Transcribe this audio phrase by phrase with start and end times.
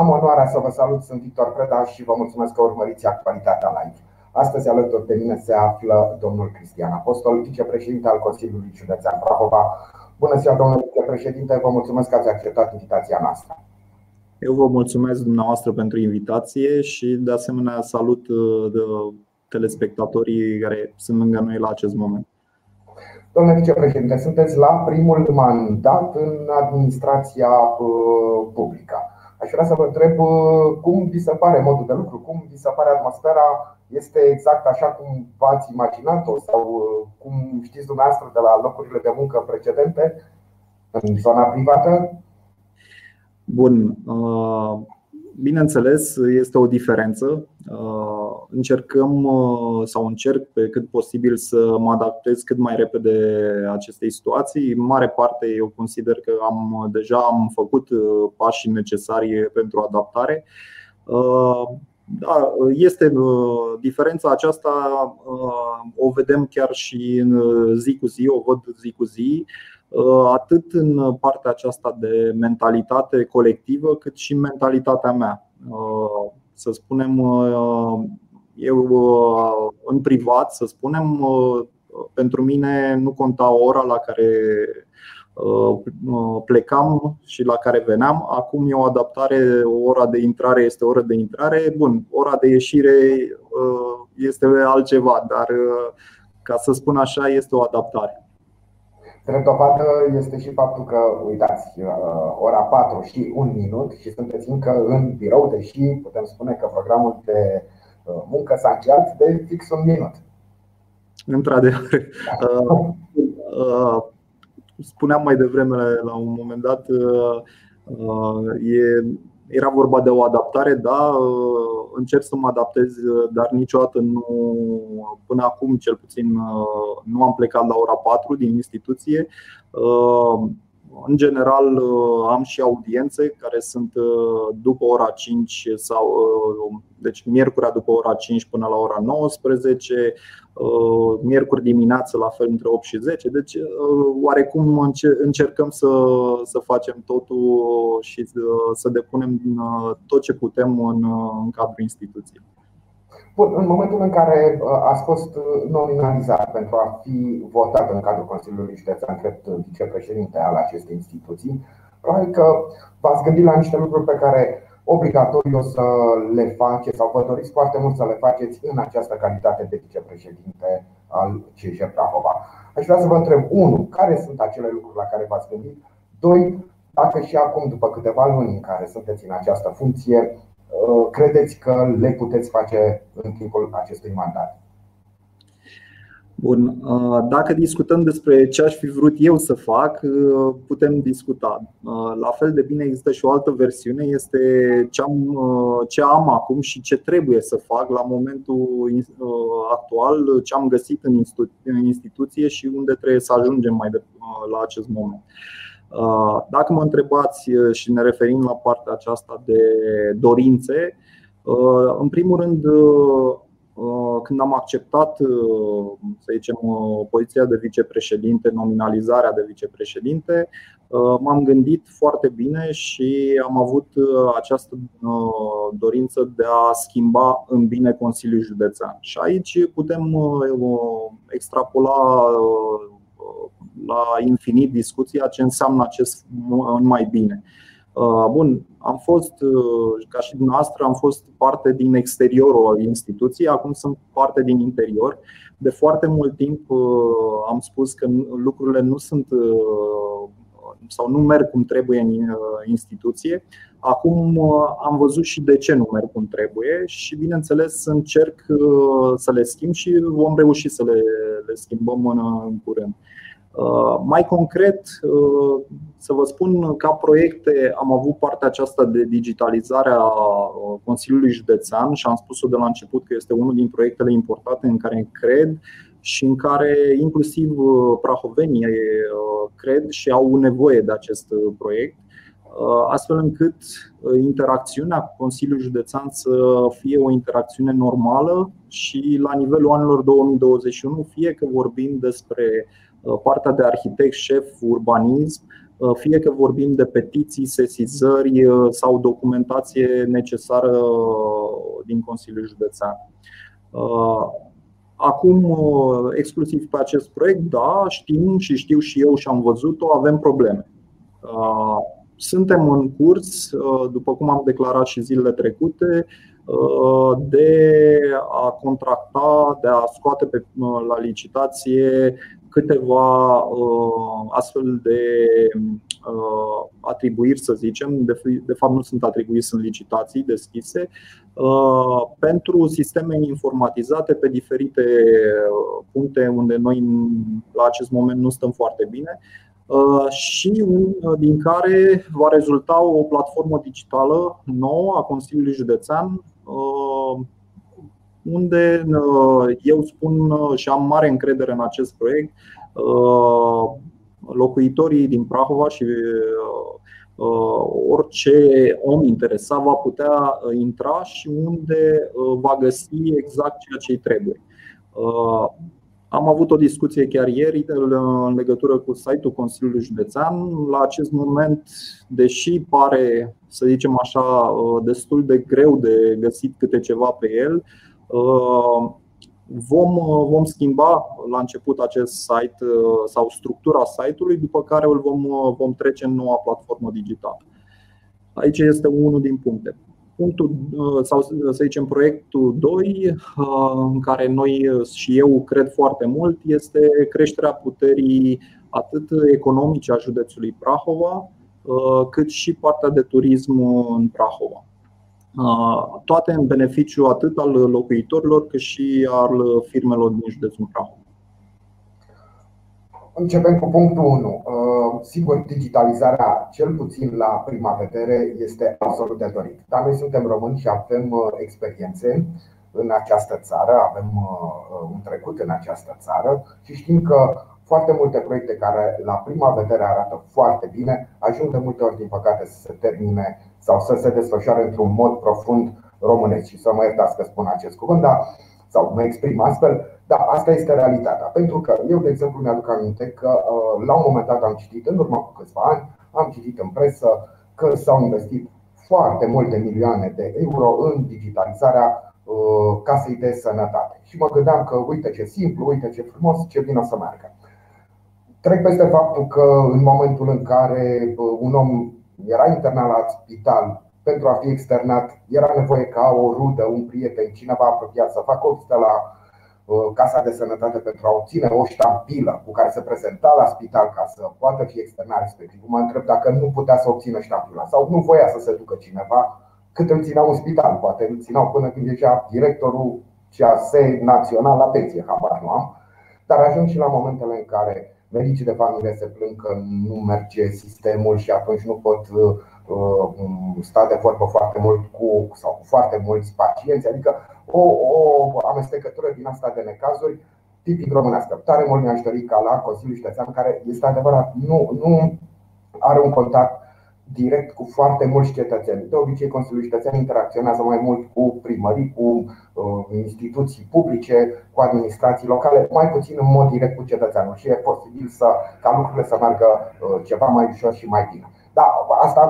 [0.00, 3.98] Am onoarea să vă salut, sunt Victor Preda și vă mulțumesc că urmăriți actualitatea live.
[4.32, 9.62] Astăzi alături de mine se află domnul Cristian Apostol, vicepreședinte al Consiliului Județean Prahova.
[10.18, 13.62] Bună ziua, domnule vicepreședinte, vă mulțumesc că ați acceptat invitația noastră.
[14.38, 19.14] Eu vă mulțumesc dumneavoastră pentru invitație și de asemenea salut uh,
[19.48, 22.26] telespectatorii care sunt lângă noi la acest moment.
[23.32, 27.48] Domnule vicepreședinte, sunteți la primul mandat în administrația
[27.78, 28.96] uh, publică.
[29.44, 32.56] Aș vrea să vă întreb uh, cum vi se pare modul de lucru, cum vi
[32.56, 38.40] se pare atmosfera, este exact așa cum v-ați imaginat-o sau uh, cum știți dumneavoastră de
[38.40, 40.14] la locurile de muncă precedente
[40.90, 42.22] în zona privată?
[43.44, 43.96] Bun.
[45.42, 47.46] Bineînțeles, este o diferență.
[47.70, 53.16] Uh, încercăm uh, sau încerc pe cât posibil să mă adaptez cât mai repede
[53.72, 54.72] acestei situații.
[54.72, 60.44] În mare parte, eu consider că am deja am făcut uh, pașii necesari pentru adaptare.
[62.18, 63.12] Da, este
[63.80, 64.70] diferența aceasta,
[65.96, 67.40] o vedem chiar și în
[67.76, 69.44] zi cu zi, o văd zi cu zi.
[69.46, 69.73] Uh,
[70.32, 75.50] atât în partea aceasta de mentalitate colectivă, cât și în mentalitatea mea.
[75.68, 78.04] Uh, să spunem, uh,
[78.54, 78.88] eu
[79.84, 81.26] în privat, să spunem,
[82.14, 84.28] pentru mine nu conta ora la care
[86.44, 88.26] plecam și la care veneam.
[88.30, 91.74] Acum e o adaptare, ora de intrare este ora de intrare.
[91.76, 92.92] Bun, ora de ieșire
[94.14, 95.46] este altceva, dar
[96.42, 98.23] ca să spun așa, este o adaptare.
[99.24, 99.84] Drept dovadă
[100.16, 105.16] este și faptul că, uitați, uh, ora 4 și un minut și sunteți încă în
[105.16, 107.62] birou, deși putem spune că programul de
[108.04, 110.14] uh, muncă s-a încheiat de fix un minut.
[111.26, 112.00] Într-adevăr.
[113.54, 114.02] Uh,
[114.78, 116.86] spuneam mai devreme la un moment dat,
[118.62, 119.04] e
[119.46, 124.24] era vorba de o adaptare, da, uh, încerc să mă adaptez, uh, dar niciodată nu,
[125.26, 129.28] până acum cel puțin, uh, nu am plecat la ora 4 din instituție.
[131.06, 131.78] În general
[132.28, 133.92] am și audiențe care sunt
[134.62, 136.16] după ora 5 sau
[136.98, 140.14] deci miercurea după ora 5 până la ora 19,
[141.22, 143.28] miercuri dimineață la fel între 8 și 10.
[143.28, 143.56] Deci
[144.22, 145.88] oarecum încercăm să,
[146.42, 148.24] să facem totul și
[148.72, 149.40] să depunem
[150.06, 151.04] tot ce putem în,
[151.44, 152.42] în cadrul instituției.
[153.36, 158.76] Bun, în momentul în care ați fost nominalizat pentru a fi votat în cadrul Consiliului
[158.76, 161.66] Județean drept vicepreședinte al acestei instituții,
[162.00, 162.44] probabil că
[163.00, 165.82] v-ați gândit la niște lucruri pe care obligatoriu să
[166.34, 170.86] le faceți sau vă doriți foarte mult să le faceți în această calitate de vicepreședinte
[171.08, 172.34] al CJ Prahova.
[172.76, 175.84] Aș vrea să vă întreb, unu, care sunt acele lucruri la care v-ați gândit?
[176.20, 180.38] Doi, dacă și acum, după câteva luni în care sunteți în această funcție,
[181.10, 184.58] credeți că le puteți face în timpul acestui mandat?
[186.34, 186.78] Bun.
[187.28, 190.00] Dacă discutăm despre ce aș fi vrut eu să fac,
[190.66, 191.74] putem discuta.
[192.20, 194.38] La fel de bine există și o altă versiune, este
[194.90, 195.38] ce am,
[195.88, 199.04] ce am acum și ce trebuie să fac la momentul
[199.72, 201.04] actual, ce am găsit
[201.62, 204.02] în instituție și unde trebuie să ajungem mai de,
[204.50, 205.22] la acest moment.
[206.50, 209.60] Dacă mă întrebați și ne referim la partea aceasta de
[210.16, 210.96] dorințe,
[211.98, 212.64] în primul rând
[213.74, 215.28] Uh, când am acceptat, uh,
[216.18, 220.48] să zicem, uh, poziția de vicepreședinte, nominalizarea de vicepreședinte,
[221.20, 223.86] m-am gândit foarte bine și am avut
[224.36, 224.78] această
[225.78, 228.96] dorință de a schimba în bine Consiliul Județean.
[229.00, 230.16] Și aici putem
[231.28, 232.26] extrapola
[233.86, 236.26] la infinit discuția ce înseamnă acest
[236.76, 237.42] în mai bine.
[237.94, 243.72] Uh, bun, am fost, uh, ca și dumneavoastră, am fost parte din exteriorul instituției, acum
[243.72, 245.18] sunt parte din interior.
[245.58, 246.78] De foarte mult timp uh,
[247.48, 248.08] am spus că
[248.44, 249.26] lucrurile nu sunt
[250.88, 253.44] sau nu merg cum trebuie în instituție.
[253.78, 254.40] Acum
[254.84, 258.46] am văzut și de ce nu merg cum trebuie și, bineînțeles, încerc
[259.16, 261.02] să le schimb și vom reuși să le,
[261.46, 262.94] le schimbăm în, în curând.
[263.56, 265.62] Uh, mai concret, uh,
[265.96, 271.92] să vă spun, ca proiecte am avut partea aceasta de digitalizare a uh, Consiliului Județean
[271.92, 275.58] și am spus-o de la început că este unul din proiectele importante în care cred
[276.00, 277.50] și în care inclusiv
[278.02, 278.66] prahovenii
[279.54, 281.26] cred și au nevoie de acest
[281.58, 281.96] proiect,
[282.88, 283.54] astfel încât
[284.20, 286.30] interacțiunea cu Consiliul Județean să
[286.78, 292.66] fie o interacțiune normală și la nivelul anilor 2021, fie că vorbim despre
[293.22, 295.42] partea de arhitect, șef, urbanism,
[295.94, 300.80] fie că vorbim de petiții, sesizări sau documentație necesară
[301.86, 302.94] din Consiliul Județean.
[304.96, 305.56] Acum,
[306.14, 310.66] exclusiv pe acest proiect, da, știm și știu și eu și am văzut-o, avem probleme.
[312.16, 313.50] Suntem în curs,
[313.92, 316.06] după cum am declarat și zilele trecute,
[317.18, 317.98] de
[318.44, 320.44] a contracta, de a scoate pe,
[320.88, 322.14] la licitație
[322.54, 325.00] câteva uh, astfel de
[325.54, 330.88] uh, atribuiri, să zicem, de, de fapt nu sunt atribuiri, sunt licitații deschise,
[331.32, 334.82] uh, pentru sisteme informatizate pe diferite
[335.92, 336.82] puncte unde noi
[337.52, 339.18] la acest moment nu stăm foarte bine
[340.08, 340.64] și
[341.18, 346.24] din care va rezulta o platformă digitală nouă a Consiliului Județean
[348.24, 352.32] unde uh, eu spun uh, și am mare încredere în acest proiect.
[352.72, 353.80] Uh,
[354.34, 355.84] locuitorii din Prahova și
[357.88, 358.32] orice
[358.82, 362.10] om interesat va putea intra și unde
[362.40, 364.40] va găsi exact ceea ce îi trebuie.
[366.08, 367.64] Am avut o discuție chiar ieri
[368.26, 370.66] în legătură cu site-ul Consiliului Județean.
[370.70, 371.68] La acest moment,
[372.08, 374.54] deși pare, să zicem așa,
[374.84, 377.93] destul de greu de găsit câte ceva pe el, Uh,
[379.46, 385.00] vom, uh, vom schimba la început acest site uh, sau structura site-ului, după care îl
[385.00, 385.26] vom,
[385.56, 387.38] vom trece în noua platformă digitală.
[388.32, 389.76] Aici este unul din puncte.
[390.16, 390.50] Punctul,
[391.02, 393.14] sau să zicem proiectul 2,
[393.92, 396.78] în care noi și eu cred foarte mult, este
[397.08, 401.30] creșterea puterii atât economice a județului Prahova,
[402.10, 403.60] cât și partea de turism
[403.96, 404.64] în Prahova.
[405.36, 410.98] Uh, toate în beneficiu atât al locuitorilor cât și al firmelor din județul Prahova.
[413.14, 414.42] Începem cu punctul 1.
[414.44, 419.60] Uh, sigur, digitalizarea, cel puțin la prima vedere, este absolut de dorit.
[419.68, 422.26] Dar noi suntem români și avem uh, experiențe
[422.70, 424.10] în această țară, avem
[424.92, 427.34] un trecut în această țară și știm că
[427.64, 432.08] foarte multe proiecte care la prima vedere arată foarte bine ajung de multe ori, din
[432.08, 436.84] păcate, să se termine sau să se desfășoare într-un mod profund românesc și să mă
[436.84, 438.18] iertați că spun acest cuvânt, dar,
[438.68, 441.26] sau mă exprim astfel, dar asta este realitatea.
[441.26, 444.86] Pentru că eu, de exemplu, mi-aduc aminte că uh, la un moment dat am citit,
[444.86, 447.08] în urmă cu câțiva ani, am citit în presă
[447.54, 448.50] că s-au investit
[448.86, 454.00] foarte multe milioane de euro în digitalizarea uh, casei de sănătate.
[454.02, 457.32] Și mă gândeam că uite ce simplu, uite ce frumos, ce bine o să meargă.
[458.44, 461.92] Trec peste faptul că în momentul în care uh, un om
[462.26, 467.32] era internat la spital pentru a fi externat, era nevoie ca o rudă, un prieten,
[467.32, 468.94] cineva apropiat să facă o vizită la
[469.64, 473.92] uh, Casa de Sănătate pentru a obține o ștampilă cu care se prezenta la spital
[473.94, 475.60] ca să poată fi externat respectiv.
[475.66, 479.40] Mă întreb dacă nu putea să obțină ștampila sau nu voia să se ducă cineva
[479.72, 480.76] cât îl țineau în spital.
[480.80, 483.02] Poate îl țineau până când ieșea directorul
[483.36, 485.76] CAS național la pensie, habar nu am.
[486.26, 489.50] Dar ajung și la momentele în care medicii de familie se plâng că
[489.88, 492.34] nu merge sistemul și atunci nu pot uh,
[492.66, 493.08] uh,
[493.60, 497.14] sta de vorbă foarte mult cu, sau cu foarte mulți pacienți, adică
[497.46, 500.20] o, o amestecătură din asta de necazuri
[500.62, 501.34] tipic românească.
[501.44, 505.18] Tare mult mi-aș dori ca la Consiliul Județean, care este adevărat, nu, nu
[505.78, 506.63] are un contact
[507.12, 508.88] direct cu foarte mulți cetățeni.
[508.88, 515.28] De obicei, Consiliul Județean interacționează mai mult cu primării, cu uh, instituții publice, cu administrații
[515.28, 518.26] locale, mai puțin în mod direct cu cetățeanul și e posibil să,
[518.62, 521.26] ca lucrurile să meargă uh, ceva mai ușor și mai bine.
[521.52, 521.66] Da,
[522.02, 522.22] asta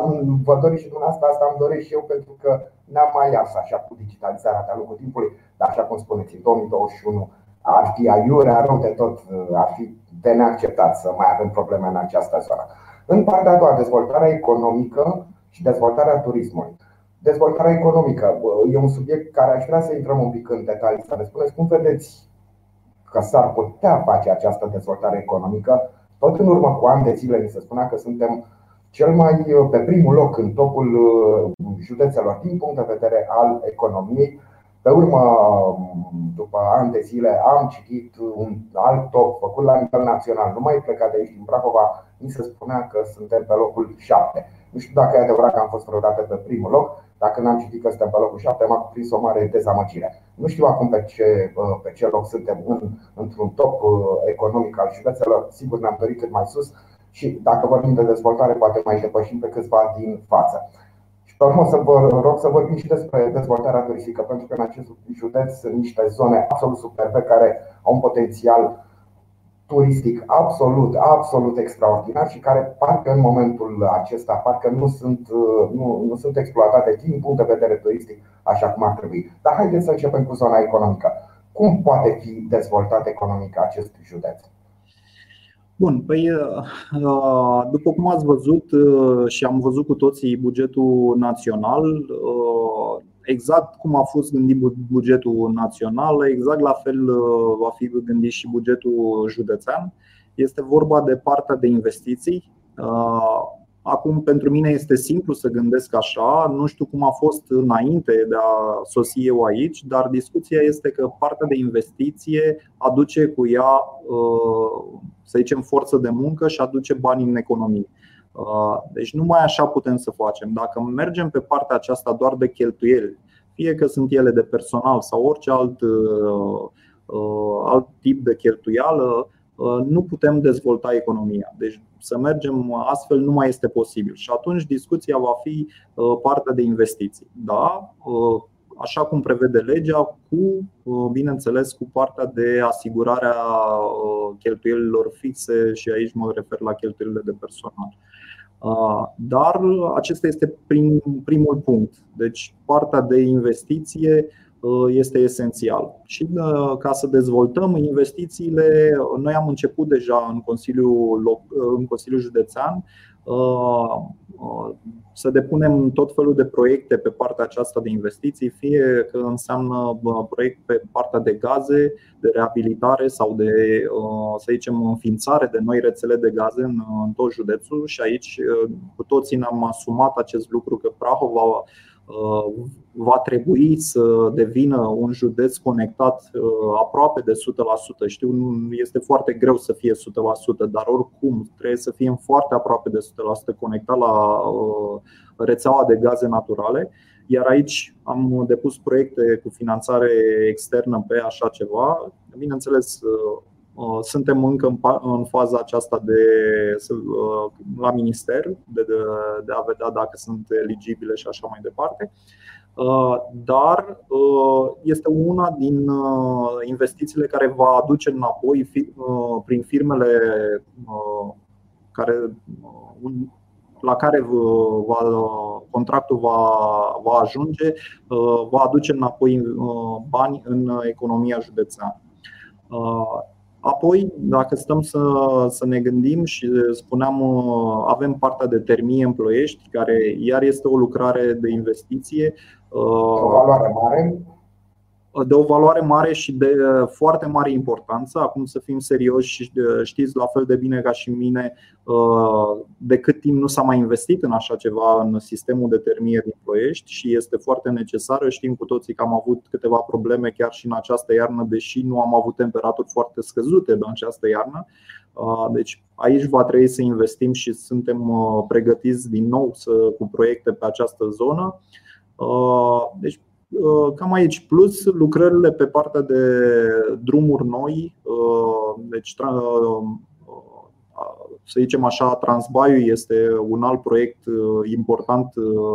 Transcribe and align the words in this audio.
vă 0.45 0.59
doriți 0.61 0.83
și 0.83 0.88
dumneavoastră, 0.88 1.28
asta 1.28 1.47
îmi 1.49 1.59
doresc 1.59 1.87
și 1.87 1.93
eu 1.93 2.02
pentru 2.02 2.37
că 2.43 2.61
ne-am 2.85 3.11
mai 3.14 3.33
ias 3.33 3.54
așa 3.54 3.76
cu 3.76 3.95
digitalizarea 3.95 4.64
de-a 4.66 4.76
lungul 4.76 4.97
timpului, 4.97 5.37
dar 5.57 5.69
așa 5.69 5.83
cum 5.83 5.99
spuneți, 5.99 6.35
în 6.35 6.43
2021 6.43 7.31
ar 7.62 7.93
fi 7.95 8.09
aiurea 8.09 8.64
rău 8.64 8.78
de 8.78 8.88
tot, 8.88 9.19
uh, 9.19 9.49
ar 9.54 9.69
fi 9.76 9.97
de 10.21 10.33
neacceptat 10.33 10.97
să 10.97 11.14
mai 11.16 11.26
avem 11.35 11.50
probleme 11.50 11.87
în 11.87 11.97
această 11.97 12.38
zonă. 12.40 12.64
În 13.06 13.25
partea 13.25 13.52
a 13.52 13.58
doua, 13.58 13.76
dezvoltarea 13.76 14.28
economică 14.28 15.26
și 15.50 15.62
dezvoltarea 15.62 16.20
turismului. 16.20 16.76
Dezvoltarea 17.18 17.73
economică 17.73 18.38
e 18.73 18.76
un 18.76 18.88
subiect 18.88 19.32
care 19.32 19.56
aș 19.56 19.64
vrea 19.66 19.80
să 19.80 19.94
intrăm 19.94 20.20
un 20.23 20.30
pic 20.30 20.50
în 20.50 20.64
detalii, 20.64 21.04
să 21.08 21.14
ne 21.18 21.25
spuneți 21.25 21.54
cum 21.54 21.66
vedeți 21.66 22.28
că 23.11 23.20
s-ar 23.20 23.52
putea 23.52 24.02
face 24.06 24.30
această 24.30 24.68
dezvoltare 24.73 25.18
economică. 25.18 25.90
Tot 26.18 26.38
în 26.38 26.46
urmă 26.46 26.76
cu 26.80 26.87
ani 26.87 27.04
de 27.04 27.14
zile 27.14 27.38
mi 27.38 27.49
se 27.49 27.61
spunea 27.61 27.88
că 27.88 27.96
suntem 27.96 28.44
cel 28.90 29.14
mai 29.14 29.44
pe 29.70 29.78
primul 29.78 30.14
loc 30.14 30.38
în 30.38 30.52
topul 30.52 30.94
uh, 30.94 31.50
județelor 31.80 32.40
din 32.42 32.58
punct 32.58 32.76
de 32.76 32.84
vedere 32.88 33.26
al 33.28 33.62
economiei. 33.64 34.40
Pe 34.82 34.90
urmă, 34.90 35.20
după 36.37 36.58
ani 36.76 36.92
de 36.92 37.00
zile, 37.00 37.40
am 37.44 37.68
citit 37.68 38.16
un 38.34 38.56
alt 38.73 39.11
top 39.11 39.38
făcut 39.38 39.64
la 39.64 39.80
nivel 39.80 40.02
național. 40.02 40.52
Nu 40.52 40.61
mai 40.61 40.82
plecat 40.84 41.11
de 41.11 41.16
aici 41.20 41.32
din 41.37 41.44
Prahova, 41.46 42.04
mi 42.25 42.31
se 42.31 42.43
spunea 42.43 42.81
că 42.90 42.99
suntem 43.14 43.45
pe 43.49 43.54
locul 43.54 43.95
7. 43.97 44.47
Nu 44.71 44.78
știu 44.78 44.95
dacă 45.00 45.16
e 45.16 45.21
adevărat 45.21 45.52
că 45.52 45.61
am 45.61 45.69
fost 45.69 45.87
vreodată 45.87 46.21
pe 46.23 46.35
primul 46.35 46.71
loc, 46.71 46.87
dacă 47.19 47.40
n-am 47.40 47.59
citit 47.59 47.83
că 47.83 47.88
suntem 47.88 48.11
pe 48.11 48.19
locul 48.19 48.38
7, 48.38 48.64
m-a 48.69 48.76
cuprins 48.76 49.11
o 49.11 49.21
mare 49.21 49.49
dezamăgire. 49.52 50.23
Nu 50.35 50.47
știu 50.47 50.64
acum 50.66 50.88
pe 50.88 51.04
ce, 51.07 51.52
pe 51.83 51.93
ce 51.93 52.09
loc 52.09 52.26
suntem 52.26 52.59
în, 52.66 52.81
într-un 53.14 53.49
top 53.49 53.83
uh, 53.83 53.90
economic 54.25 54.78
al 54.81 54.90
județelor, 54.93 55.47
sigur 55.50 55.78
ne-am 55.78 55.97
dorit 55.99 56.19
cât 56.21 56.31
mai 56.31 56.47
sus 56.47 56.73
și 57.11 57.40
dacă 57.43 57.66
vorbim 57.66 57.95
de 57.95 58.02
dezvoltare, 58.02 58.52
poate 58.52 58.81
mai 58.85 59.00
depășim 59.00 59.38
pe 59.38 59.49
câțiva 59.49 59.95
din 59.97 60.23
față. 60.28 60.71
Și 61.25 61.37
pe 61.37 61.45
urmă 61.45 61.66
să 61.71 61.76
vă 61.76 62.21
rog 62.23 62.38
să 62.38 62.49
vorbim 62.49 62.76
și 62.76 62.87
despre 62.87 63.31
dezvoltarea 63.35 63.81
turistică, 63.81 64.23
pentru 64.23 64.47
că 64.47 64.54
în 64.54 64.61
acest 64.61 64.90
județ 65.12 65.59
sunt 65.59 65.75
niște 65.75 66.07
zone 66.09 66.47
absolut 66.49 66.76
superbe 66.76 67.21
care 67.21 67.61
au 67.83 67.95
un 67.95 68.00
potențial 68.00 68.83
turistic 69.66 70.23
absolut, 70.26 70.94
absolut 70.94 71.59
extraordinar 71.59 72.28
și 72.28 72.38
care 72.38 72.76
parcă 72.78 73.12
în 73.12 73.21
momentul 73.21 73.88
acesta 74.00 74.35
parcă 74.35 74.71
nu 74.71 74.87
sunt, 74.87 75.28
nu, 75.75 76.04
nu 76.09 76.16
sunt 76.16 76.37
exploatate 76.37 76.99
din 77.02 77.21
punct 77.21 77.37
de 77.37 77.52
vedere 77.52 77.75
turistic 77.75 78.18
așa 78.42 78.68
cum 78.68 78.83
ar 78.83 78.92
trebui. 78.92 79.30
Dar 79.42 79.54
haideți 79.54 79.85
să 79.85 79.90
începem 79.90 80.25
cu 80.25 80.35
zona 80.35 80.59
economică. 80.59 81.12
Cum 81.52 81.83
poate 81.83 82.18
fi 82.21 82.47
dezvoltat 82.50 83.06
economic 83.06 83.61
acest 83.61 83.94
județ? 84.04 84.40
Bun, 85.76 86.00
păi 86.06 86.30
uh, 86.30 87.62
după 87.71 87.90
cum 87.90 88.09
ați 88.09 88.25
văzut 88.25 88.73
uh, 88.73 89.25
și 89.26 89.44
am 89.44 89.59
văzut 89.59 89.87
cu 89.87 89.94
toții 89.94 90.37
bugetul 90.37 91.14
național, 91.18 91.85
uh, 91.85 92.63
exact 93.25 93.75
cum 93.75 93.97
a 93.97 94.02
fost 94.02 94.33
gândit 94.33 94.57
bugetul 94.90 95.52
național, 95.54 96.26
exact 96.28 96.61
la 96.61 96.73
fel 96.73 97.04
va 97.61 97.71
fi 97.76 97.88
gândit 98.04 98.31
și 98.31 98.49
bugetul 98.50 99.28
județean. 99.28 99.93
Este 100.35 100.62
vorba 100.62 101.02
de 101.02 101.16
partea 101.16 101.57
de 101.57 101.66
investiții. 101.66 102.52
Acum, 103.87 104.23
pentru 104.23 104.50
mine 104.50 104.71
este 104.71 104.97
simplu 104.97 105.33
să 105.33 105.49
gândesc 105.49 105.95
așa, 105.95 106.52
nu 106.57 106.66
știu 106.66 106.85
cum 106.85 107.02
a 107.02 107.11
fost 107.11 107.43
înainte 107.49 108.12
de 108.28 108.35
a 108.35 108.83
sosi 108.85 109.26
eu 109.26 109.43
aici, 109.43 109.85
dar 109.85 110.09
discuția 110.09 110.61
este 110.61 110.90
că 110.90 111.11
partea 111.19 111.47
de 111.47 111.57
investiție 111.57 112.57
aduce 112.76 113.26
cu 113.26 113.47
ea, 113.49 113.71
uh, 114.07 115.00
să 115.23 115.38
zicem, 115.38 115.61
forță 115.61 115.97
de 115.97 116.09
muncă 116.09 116.49
și 116.49 116.61
aduce 116.61 116.95
bani 116.95 117.23
în 117.23 117.37
economie. 117.37 117.88
Uh, 118.34 118.76
deci 118.92 119.12
numai 119.12 119.42
așa 119.42 119.66
putem 119.66 119.96
să 119.96 120.10
facem. 120.10 120.52
Dacă 120.52 120.80
mergem 120.80 121.30
pe 121.30 121.40
partea 121.40 121.76
aceasta 121.76 122.12
doar 122.12 122.34
de 122.34 122.50
cheltuieli, 122.50 123.18
fie 123.52 123.74
că 123.74 123.86
sunt 123.86 124.12
ele 124.12 124.30
de 124.30 124.42
personal 124.42 125.00
sau 125.00 125.24
orice 125.24 125.50
alt, 125.50 125.80
uh, 125.80 126.70
alt 127.64 127.86
tip 128.00 128.24
de 128.24 128.36
cheltuială, 128.36 129.28
nu 129.88 130.02
putem 130.02 130.40
dezvolta 130.40 130.94
economia. 130.94 131.54
Deci 131.58 131.80
să 132.04 132.18
mergem 132.18 132.74
astfel 132.74 133.18
nu 133.18 133.32
mai 133.32 133.48
este 133.48 133.68
posibil. 133.68 134.14
Și 134.14 134.30
atunci 134.32 134.64
discuția 134.64 135.18
va 135.18 135.32
fi 135.42 135.68
uh, 135.94 136.18
partea 136.22 136.52
de 136.52 136.62
investiții. 136.62 137.26
Da, 137.32 137.94
uh, 138.04 138.42
așa 138.76 139.04
cum 139.04 139.20
prevede 139.20 139.58
legea, 139.58 140.18
cu, 140.28 140.70
uh, 140.82 141.10
bineînțeles, 141.12 141.72
cu 141.72 141.88
partea 141.92 142.26
de 142.26 142.60
asigurare 142.60 143.26
a 143.26 143.78
cheltuielilor 144.38 145.10
fixe 145.12 145.72
și 145.74 145.90
aici 145.90 146.12
mă 146.12 146.32
refer 146.34 146.60
la 146.60 146.74
cheltuielile 146.74 147.20
de 147.24 147.36
personal. 147.40 147.98
Dar 149.16 149.61
acesta 149.94 150.26
este 150.26 150.54
prim, 150.66 151.02
primul 151.25 151.56
punct. 151.56 151.94
Deci, 152.16 152.54
partea 152.64 153.00
de 153.00 153.21
investiție 153.21 154.26
este 154.88 155.18
esențial. 155.18 156.00
Și 156.04 156.28
ca 156.78 156.92
să 156.92 157.06
dezvoltăm 157.06 157.76
investițiile, 157.76 158.97
noi 159.21 159.35
am 159.35 159.49
început 159.49 159.88
deja 159.88 160.30
în 160.33 160.40
Consiliul, 160.40 161.42
în 161.78 161.87
Consiliul 161.87 162.21
Județean 162.21 162.85
să 165.12 165.31
depunem 165.31 165.90
tot 165.90 166.14
felul 166.14 166.35
de 166.35 166.45
proiecte 166.45 166.97
pe 166.97 167.11
partea 167.11 167.45
aceasta 167.45 167.81
de 167.81 167.90
investiții, 167.90 168.49
fie 168.49 169.09
că 169.11 169.19
înseamnă 169.19 169.99
proiect 170.31 170.59
pe 170.66 170.83
partea 170.93 171.19
de 171.19 171.33
gaze, 171.33 171.95
de 172.21 172.31
reabilitare 172.33 173.07
sau 173.07 173.35
de, 173.35 173.83
să 174.38 174.47
zicem, 174.50 174.87
înființare 174.87 175.49
de 175.52 175.59
noi 175.64 175.81
rețele 175.81 176.16
de 176.16 176.31
gaze 176.31 176.62
în, 176.62 176.83
în 177.04 177.12
tot 177.12 177.33
județul. 177.33 177.87
Și 177.87 178.00
aici 178.00 178.38
cu 178.97 179.02
toții 179.02 179.37
ne-am 179.37 179.64
asumat 179.64 180.16
acest 180.16 180.50
lucru 180.50 180.76
că 180.76 180.93
Prahova 180.99 181.40
Uh, 181.40 181.71
va 182.92 183.18
trebui 183.18 183.80
să 183.80 184.30
devină 184.34 184.76
un 184.76 185.12
județ 185.12 185.56
conectat 185.56 186.30
uh, 186.34 186.42
aproape 186.78 187.20
de 187.20 187.32
100%. 187.32 188.06
Știu, 188.06 188.30
este 188.70 188.99
foarte 188.99 189.32
greu 189.32 189.56
să 189.56 189.73
fie 189.73 189.92
100%, 189.92 189.96
dar 190.70 190.84
oricum 190.87 191.50
trebuie 191.56 191.78
să 191.78 191.90
fim 191.90 192.16
foarte 192.16 192.54
aproape 192.54 192.90
de 192.90 192.99
100% 193.54 193.58
conectat 193.58 193.99
la 193.99 194.38
uh, 194.38 195.00
rețeaua 195.37 195.84
de 195.84 195.96
gaze 195.96 196.26
naturale. 196.26 196.90
Iar 197.26 197.46
aici 197.46 197.96
am 198.02 198.44
depus 198.49 198.78
proiecte 198.78 199.40
cu 199.42 199.49
finanțare 199.49 200.11
externă 200.49 201.04
pe 201.08 201.18
așa 201.18 201.49
ceva. 201.49 202.12
Bineînțeles, 202.37 203.00
suntem 204.00 204.45
încă 204.45 204.78
în 205.02 205.25
faza 205.25 205.59
aceasta 205.59 206.00
de 206.04 206.23
la 207.78 207.93
minister 207.93 208.45
de, 208.47 208.54
de, 208.75 208.95
de 209.45 209.52
a 209.52 209.64
vedea 209.66 209.90
dacă 209.90 210.16
sunt 210.16 210.47
eligibile 210.62 211.14
și 211.14 211.26
așa 211.28 211.47
mai 211.50 211.59
departe. 211.62 212.12
Dar 213.45 213.99
este 214.83 215.09
una 215.09 215.50
din 215.59 215.90
investițiile 216.62 217.26
care 217.26 217.47
va 217.47 217.81
aduce 217.83 218.11
înapoi 218.11 218.71
prin 219.45 219.62
firmele 219.62 220.09
care, 221.93 222.37
la 223.81 223.97
care 223.97 224.21
va, 224.87 224.97
contractul 225.71 226.19
va, 226.19 226.50
va 227.02 227.19
ajunge, 227.23 227.73
va 228.50 228.59
aduce 228.59 228.93
înapoi 228.93 229.43
bani 230.09 230.43
în 230.45 230.81
economia 230.83 231.38
județeană. 231.40 232.00
Apoi, 233.64 234.12
dacă 234.16 234.54
stăm 234.54 234.80
să, 234.80 235.00
să 235.49 235.66
ne 235.66 235.80
gândim 235.80 236.25
și 236.25 236.50
spuneam, 236.73 237.23
avem 237.87 238.12
partea 238.12 238.47
de 238.47 238.59
termie 238.59 239.04
în 239.04 239.12
Ploiești, 239.12 239.68
care 239.71 240.16
iar 240.18 240.42
este 240.42 240.68
o 240.68 240.76
lucrare 240.76 241.33
de 241.33 241.50
investiție. 241.50 242.35
O 242.68 243.28
valoare 243.28 243.73
mare 243.83 244.23
de 245.23 245.35
o 245.35 245.42
valoare 245.42 245.80
mare 245.80 246.12
și 246.12 246.33
de 246.33 246.54
uh, 246.59 246.88
foarte 246.88 247.26
mare 247.26 247.50
importanță. 247.50 248.18
Acum 248.18 248.44
să 248.44 248.59
fim 248.59 248.78
serioși 248.78 249.28
și 249.28 249.52
uh, 249.56 249.85
știți 249.85 250.16
la 250.16 250.26
fel 250.26 250.44
de 250.44 250.56
bine 250.56 250.80
ca 250.80 250.92
și 250.92 251.11
mine 251.11 251.54
uh, 251.83 252.64
de 252.76 252.99
cât 252.99 253.21
timp 253.21 253.40
nu 253.40 253.47
s-a 253.47 253.62
mai 253.62 253.78
investit 253.78 254.23
în 254.23 254.33
așa 254.33 254.56
ceva 254.56 255.02
în 255.02 255.18
sistemul 255.18 255.68
de 255.68 255.76
termie 255.76 256.23
din 256.25 256.35
Ploiești 256.44 256.92
și 256.92 257.16
este 257.16 257.37
foarte 257.37 257.71
necesară. 257.71 258.28
Știm 258.28 258.54
cu 258.54 258.64
toții 258.64 258.94
că 258.94 259.02
am 259.02 259.14
avut 259.14 259.47
câteva 259.50 259.76
probleme 259.76 260.30
chiar 260.30 260.52
și 260.52 260.66
în 260.66 260.73
această 260.73 261.14
iarnă, 261.14 261.47
deși 261.49 261.83
nu 261.83 262.00
am 262.00 262.14
avut 262.14 262.37
temperaturi 262.37 262.88
foarte 262.90 263.21
scăzute 263.21 263.73
în 263.73 263.83
această 263.90 264.28
iarnă. 264.28 264.66
Deci 265.52 265.83
aici 265.94 266.25
va 266.25 266.44
trebui 266.44 266.68
să 266.68 266.83
investim 266.83 267.33
și 267.33 267.52
suntem 267.52 268.12
pregătiți 268.49 269.11
din 269.11 269.28
nou 269.28 269.50
să, 269.54 269.71
cu 269.71 270.09
proiecte 270.09 270.52
pe 270.52 270.66
această 270.66 271.09
zonă. 271.09 271.61
Deci 273.00 273.14
Uh, 273.14 273.21
cam 273.94 274.12
aici. 274.12 274.46
Plus 274.46 274.84
lucrările 274.84 275.52
pe 275.52 275.66
partea 275.66 276.00
de 276.00 276.20
drumuri 277.02 277.46
noi, 277.46 277.96
uh, 278.02 278.84
deci 278.88 279.14
uh, 279.18 279.82
să 281.46 281.61
zicem 281.61 281.84
așa, 281.84 282.14
Transbaiu 282.14 282.76
este 282.76 283.14
un 283.49 283.62
alt 283.62 283.82
proiect 283.82 284.23
important. 284.64 285.32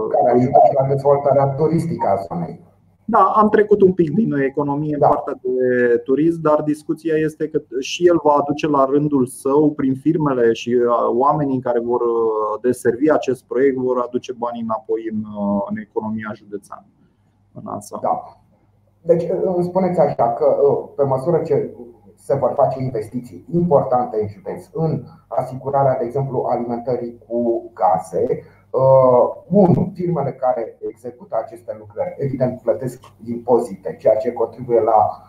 Care 0.10 0.38
ajută 0.38 0.60
și 0.68 0.74
la 0.82 0.88
dezvoltarea 0.88 1.48
turistică 1.48 2.08
a 2.08 2.36
zonei. 2.36 2.68
Da, 3.06 3.20
am 3.36 3.50
trecut 3.50 3.82
un 3.82 3.94
pic 3.94 4.12
din 4.12 4.34
economie 4.34 4.94
în 4.94 5.00
da. 5.00 5.08
partea 5.08 5.40
de 5.42 5.98
turism, 5.98 6.42
dar 6.42 6.62
discuția 6.62 7.16
este 7.16 7.48
că 7.48 7.62
și 7.80 8.08
el 8.08 8.20
va 8.24 8.32
aduce 8.32 8.68
la 8.68 8.86
rândul 8.86 9.26
său, 9.26 9.72
prin 9.72 9.96
firmele 9.96 10.54
și 10.54 10.78
oamenii 11.08 11.60
care 11.60 11.80
vor 11.80 12.02
deservi 12.62 13.12
acest 13.12 13.44
proiect, 13.44 13.78
vor 13.78 14.00
aduce 14.00 14.34
banii 14.38 14.62
înapoi 14.62 15.10
în, 15.12 15.24
în 15.70 15.78
economia 15.78 16.32
județeană 16.36 16.86
în 17.54 17.68
ansamblu. 17.68 18.10
Da. 18.10 18.38
Deci 19.02 19.28
îmi 19.44 19.64
spuneți 19.64 20.00
așa 20.00 20.34
că 20.34 20.46
pe 20.96 21.04
măsură 21.04 21.42
ce 21.42 21.76
se 22.16 22.36
vor 22.36 22.54
face 22.56 22.82
investiții 22.82 23.46
importante 23.52 24.18
în 24.22 24.28
județ 24.28 24.70
în 24.74 25.04
asigurarea, 25.28 25.98
de 25.98 26.06
exemplu, 26.06 26.46
alimentării 26.50 27.18
cu 27.28 27.72
gaze, 27.74 28.44
Uh, 28.72 29.36
unu, 29.48 29.92
firmele 29.94 30.32
care 30.32 30.78
execută 30.80 31.36
aceste 31.44 31.76
lucrări, 31.80 32.16
evident, 32.18 32.62
plătesc 32.62 33.00
impozite, 33.26 33.96
ceea 34.00 34.16
ce 34.16 34.34
contribuie 34.34 34.80
la 34.80 35.24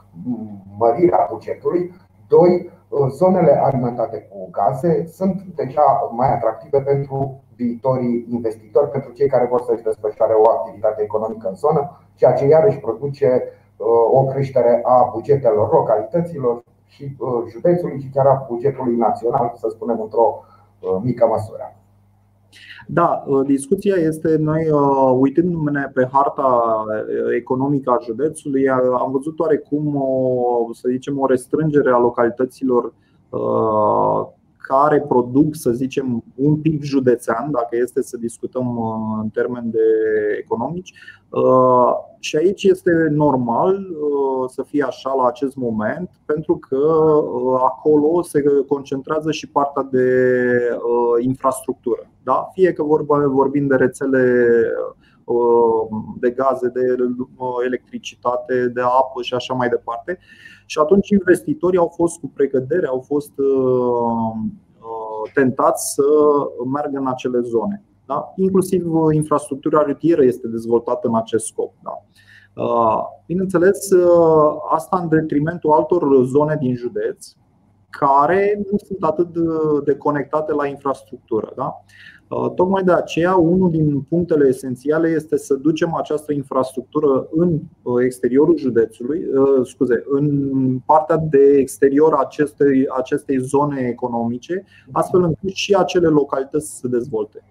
mărirea 0.79 1.27
bugetului. 1.31 1.95
Doi, 2.30 2.70
zonele 3.08 3.52
alimentate 3.62 4.28
cu 4.30 4.49
gaze 4.50 5.06
sunt 5.06 5.42
deja 5.54 6.10
mai 6.10 6.32
atractive 6.32 6.80
pentru 6.80 7.42
viitorii 7.56 8.26
investitori, 8.30 8.90
pentru 8.90 9.12
cei 9.12 9.28
care 9.28 9.46
vor 9.46 9.60
să-și 9.60 9.82
desfășoare 9.82 10.32
o 10.32 10.50
activitate 10.50 11.02
economică 11.02 11.49
în 11.49 11.54
zonă, 11.54 12.00
ceea 12.14 12.32
ce 12.32 12.46
iarăși 12.46 12.78
produce 12.78 13.42
uh, 13.76 13.87
o 14.12 14.25
creștere 14.25 14.80
a 14.82 15.10
bugetelor 15.12 15.72
localităților 15.72 16.62
și 16.87 17.16
uh, 17.18 17.42
județului 17.49 18.00
și 18.00 18.10
chiar 18.14 18.26
a 18.26 18.44
bugetului 18.49 18.96
național, 18.96 19.52
să 19.54 19.68
spunem 19.68 20.00
într-o 20.00 20.44
uh, 20.80 20.99
mică 21.02 21.26
măsură. 21.26 21.75
Da, 22.87 23.25
discuția 23.47 23.95
este 23.95 24.37
noi, 24.37 24.71
uitându-ne 25.19 25.90
pe 25.95 26.09
harta 26.12 26.85
economică 27.37 27.90
a 27.90 28.04
județului, 28.04 28.69
am 28.69 29.11
văzut 29.12 29.38
oarecum 29.38 29.97
o, 29.97 30.73
să 30.73 30.88
zicem, 30.90 31.19
o 31.19 31.26
restrângere 31.26 31.90
a 31.90 31.99
localităților 31.99 32.92
care 34.71 35.00
produc, 35.09 35.55
să 35.55 35.71
zicem, 35.71 36.25
un 36.35 36.57
pic 36.57 36.83
județean, 36.83 37.50
dacă 37.50 37.77
este 37.77 38.03
să 38.03 38.17
discutăm 38.17 38.81
în 39.23 39.29
termeni 39.29 39.71
de 39.71 39.79
economici. 40.39 40.95
Și 42.19 42.37
aici 42.37 42.62
este 42.62 42.91
normal 43.11 43.87
să 44.49 44.62
fie 44.62 44.83
așa 44.83 45.15
la 45.15 45.27
acest 45.27 45.57
moment, 45.57 46.11
pentru 46.25 46.57
că 46.57 46.77
acolo 47.57 48.23
se 48.23 48.43
concentrează 48.69 49.31
și 49.31 49.49
partea 49.49 49.89
de 49.91 50.07
infrastructură. 51.19 52.11
Da? 52.23 52.49
Fie 52.53 52.73
că 52.73 52.83
vorbim 53.27 53.67
de 53.67 53.75
rețele 53.75 54.45
de 56.20 56.30
gaze, 56.30 56.68
de 56.68 56.80
electricitate, 57.66 58.68
de 58.75 58.80
apă 58.80 59.22
și 59.22 59.34
așa 59.34 59.54
mai 59.54 59.68
departe. 59.68 60.18
Și 60.66 60.78
atunci 60.78 61.08
investitorii 61.08 61.78
au 61.78 61.92
fost 61.94 62.20
cu 62.20 62.30
precădere, 62.34 62.87
au 62.87 63.00
fost 63.06 63.38
uh, 63.38 64.32
uh, 64.78 65.30
tentați 65.34 65.94
să 65.94 66.02
meargă 66.72 66.99
în 66.99 67.06
acele 67.06 67.40
zone. 67.40 67.84
Da? 68.06 68.32
Inclusiv 68.37 68.87
infrastructura 69.12 69.82
rutieră 69.82 70.25
este 70.25 70.49
dezvoltată 70.49 71.08
în 71.08 71.16
acest 71.16 71.46
scop. 71.46 71.72
Da? 71.82 72.02
Uh, 72.62 73.02
bineînțeles, 73.26 73.88
asta 74.70 74.99
în 75.02 75.08
detrimentul 75.08 75.70
altor 75.70 76.25
zone 76.25 76.56
din 76.60 76.75
județ 76.75 77.32
care 77.90 78.60
nu 78.70 78.78
sunt 78.78 79.02
atât 79.02 79.28
de 79.84 79.96
conectate 79.96 80.52
la 80.52 80.66
infrastructură. 80.66 81.52
Da? 81.56 81.84
Uh, 82.30 82.52
tocmai 82.54 82.82
de 82.82 82.92
aceea, 82.92 83.34
unul 83.34 83.70
din 83.70 84.00
punctele 84.00 84.49
esențiale 84.49 85.08
este 85.08 85.37
să 85.37 85.54
ducem 85.54 85.94
această 85.94 86.32
infrastructură 86.32 87.28
în 87.30 87.58
uh, 87.82 88.04
exteriorul 88.04 88.56
județului, 88.56 89.18
uh, 89.18 89.66
scuze, 89.66 90.02
în 90.10 90.26
partea 90.87 91.16
de 91.16 91.56
exterior 91.58 92.14
acestei, 92.14 92.87
acestei 92.99 93.38
zone 93.38 93.80
economice, 93.88 94.64
astfel 94.92 95.22
încât 95.22 95.54
și 95.54 95.75
acele 95.75 96.06
localități 96.06 96.70
să 96.70 96.76
se 96.76 96.88
dezvolte. 96.88 97.42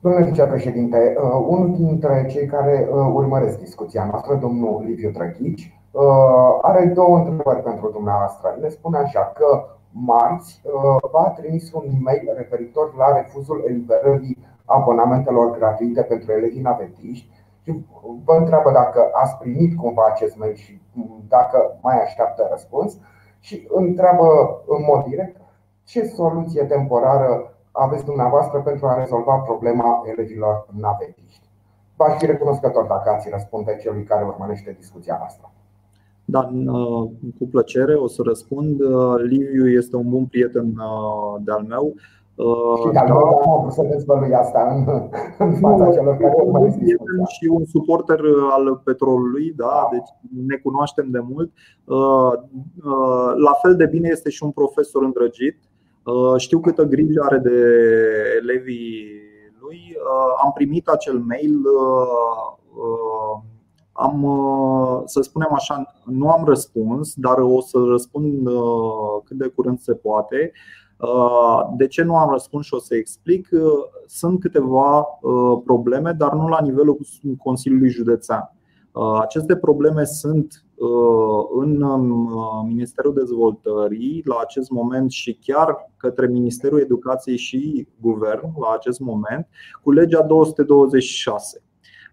Domnule 0.00 0.24
vicepreședinte, 0.24 1.16
unul 1.48 1.76
dintre 1.76 2.26
cei 2.30 2.46
care 2.46 2.88
urmăresc 3.12 3.58
discuția 3.58 4.08
noastră, 4.10 4.38
domnul 4.40 4.84
Liviu 4.86 5.10
Drăghici, 5.10 5.80
are 6.62 6.92
două 6.94 7.18
întrebări 7.18 7.62
pentru 7.62 7.90
dumneavoastră. 7.92 8.56
Le 8.60 8.68
spune 8.68 8.96
așa 8.96 9.32
că 9.34 9.75
marți 10.04 10.62
uh, 10.64 11.10
v-a 11.12 11.28
trimis 11.28 11.72
un 11.72 11.82
e-mail 11.98 12.32
referitor 12.36 12.94
la 12.96 13.16
refuzul 13.16 13.64
eliberării 13.66 14.38
abonamentelor 14.64 15.56
gratuite 15.56 16.02
pentru 16.02 16.32
elevii 16.32 16.60
navetiști 16.60 17.30
și 17.62 17.84
vă 18.24 18.34
întreabă 18.34 18.70
dacă 18.70 19.10
ați 19.12 19.36
primit 19.36 19.76
cumva 19.76 20.06
acest 20.06 20.36
mail 20.36 20.54
și 20.54 20.80
dacă 21.28 21.78
mai 21.80 22.02
așteaptă 22.02 22.46
răspuns 22.50 22.98
și 23.38 23.66
întreabă 23.68 24.26
în 24.66 24.84
mod 24.88 25.04
direct 25.04 25.40
ce 25.84 26.04
soluție 26.04 26.64
temporară 26.64 27.56
aveți 27.72 28.04
dumneavoastră 28.04 28.60
pentru 28.60 28.86
a 28.86 28.98
rezolva 28.98 29.36
problema 29.36 30.02
elevilor 30.04 30.66
navetiști. 30.80 31.48
V-aș 31.96 32.16
fi 32.18 32.26
recunoscător 32.26 32.84
dacă 32.84 33.10
ați 33.10 33.28
răspunde 33.28 33.76
celui 33.76 34.04
care 34.04 34.24
urmărește 34.24 34.72
discuția 34.78 35.16
noastră. 35.18 35.50
Da, 36.28 36.50
uh, 36.66 37.10
cu 37.38 37.48
plăcere 37.50 37.94
o 37.94 38.06
să 38.06 38.22
răspund. 38.24 38.80
Uh, 38.80 39.14
Liviu 39.22 39.68
este 39.68 39.96
un 39.96 40.08
bun 40.08 40.26
prieten 40.26 40.66
uh, 40.66 41.40
de-al 41.44 41.64
meu. 41.68 41.94
Și 42.82 42.92
de-al 42.92 43.06
meu, 43.08 43.18
am 43.62 43.70
să 43.70 43.86
dezvălui 43.90 44.34
asta 44.34 44.60
în, 44.74 45.10
în 45.46 45.52
fața 45.54 45.90
celor 45.90 46.16
care 46.16 46.34
urmăresc 46.36 46.78
Și 47.26 47.46
un 47.50 47.64
suporter 47.64 48.20
al 48.50 48.80
petrolului, 48.84 49.52
da, 49.56 49.88
deci 49.90 50.08
ne 50.46 50.56
cunoaștem 50.56 51.10
de 51.10 51.18
mult. 51.30 51.52
La 53.36 53.52
fel 53.62 53.76
de 53.76 53.86
bine 53.86 54.08
este 54.12 54.30
și 54.30 54.42
un 54.42 54.50
profesor 54.50 55.02
îndrăgit. 55.02 55.58
Știu 56.36 56.60
câtă 56.60 56.84
grijă 56.84 57.22
are 57.24 57.38
de 57.38 57.60
elevii 58.40 59.04
lui. 59.60 59.96
Am 60.44 60.52
primit 60.54 60.88
acel 60.88 61.18
mail 61.18 61.60
am, 63.96 64.22
uh, 64.22 65.02
să 65.04 65.20
spunem 65.20 65.48
așa, 65.52 65.94
nu 66.04 66.30
am 66.30 66.44
răspuns, 66.44 67.14
dar 67.14 67.38
o 67.38 67.60
să 67.60 67.78
răspund 67.78 68.46
uh, 68.46 69.22
cât 69.24 69.36
de 69.36 69.46
curând 69.46 69.78
se 69.78 69.94
poate. 69.94 70.52
Uh, 71.00 71.60
de 71.76 71.86
ce 71.86 72.02
nu 72.02 72.16
am 72.16 72.30
răspuns 72.30 72.66
și 72.66 72.74
o 72.74 72.78
să 72.78 72.94
explic? 72.94 73.48
Sunt 74.06 74.40
câteva 74.40 75.06
probleme, 75.64 76.12
dar 76.12 76.32
nu 76.32 76.48
la 76.48 76.60
nivelul 76.62 76.98
Consiliului 77.42 77.88
Județean. 77.88 78.50
Aceste 79.20 79.56
probleme 79.56 80.04
sunt 80.04 80.64
în 81.58 81.84
Ministerul 82.66 83.14
Dezvoltării 83.14 84.22
la 84.24 84.38
acest 84.40 84.70
moment 84.70 85.10
și 85.10 85.38
chiar 85.42 85.92
către 85.96 86.26
Ministerul 86.26 86.80
Educației 86.80 87.36
și 87.36 87.88
Guvern 88.00 88.52
la 88.60 88.72
acest 88.74 89.00
moment 89.00 89.48
cu 89.82 89.90
legea 89.90 90.22
226. 90.22 91.65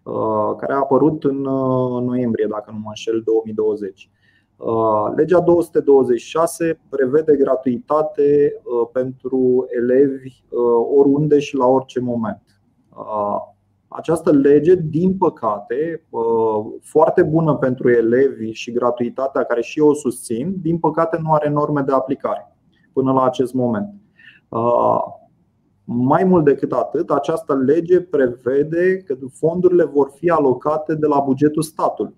Uh, 0.04 0.54
care 0.56 0.72
a 0.72 0.76
apărut 0.76 1.24
în 1.24 1.44
uh, 1.44 2.02
noiembrie, 2.02 2.46
dacă 2.50 2.70
nu 2.70 2.78
mă 2.78 2.88
înșel, 2.88 3.22
2020. 3.24 4.10
Uh, 4.56 5.12
legea 5.16 5.40
226 5.40 6.80
prevede 6.88 7.36
gratuitate 7.36 8.60
pentru 8.92 9.66
elevi 9.78 10.42
oriunde 10.96 11.38
și 11.38 11.56
la 11.56 11.66
orice 11.66 12.00
moment. 12.00 12.42
Această 13.88 14.30
lege, 14.30 14.74
din 14.74 15.16
păcate, 15.16 16.06
foarte 16.82 17.22
bună 17.22 17.56
pentru 17.56 17.90
elevi 17.90 18.50
și 18.50 18.72
gratuitatea 18.72 19.42
care 19.44 19.62
și 19.62 19.78
eu 19.78 19.88
o 19.88 19.94
susțin, 19.94 20.56
din 20.62 20.78
păcate 20.78 21.18
nu 21.22 21.32
are 21.32 21.48
norme 21.48 21.80
de 21.80 21.92
aplicare 21.92 22.56
până 22.92 23.12
la 23.12 23.24
acest 23.24 23.54
moment. 23.54 23.94
Mai 25.84 26.24
mult 26.24 26.44
decât 26.44 26.72
atât, 26.72 27.10
această 27.10 27.54
lege 27.66 28.00
prevede 28.00 28.96
că 28.96 29.16
fondurile 29.32 29.84
vor 29.84 30.12
fi 30.14 30.30
alocate 30.30 30.94
de 30.94 31.06
la 31.06 31.20
bugetul 31.20 31.62
statului. 31.62 32.14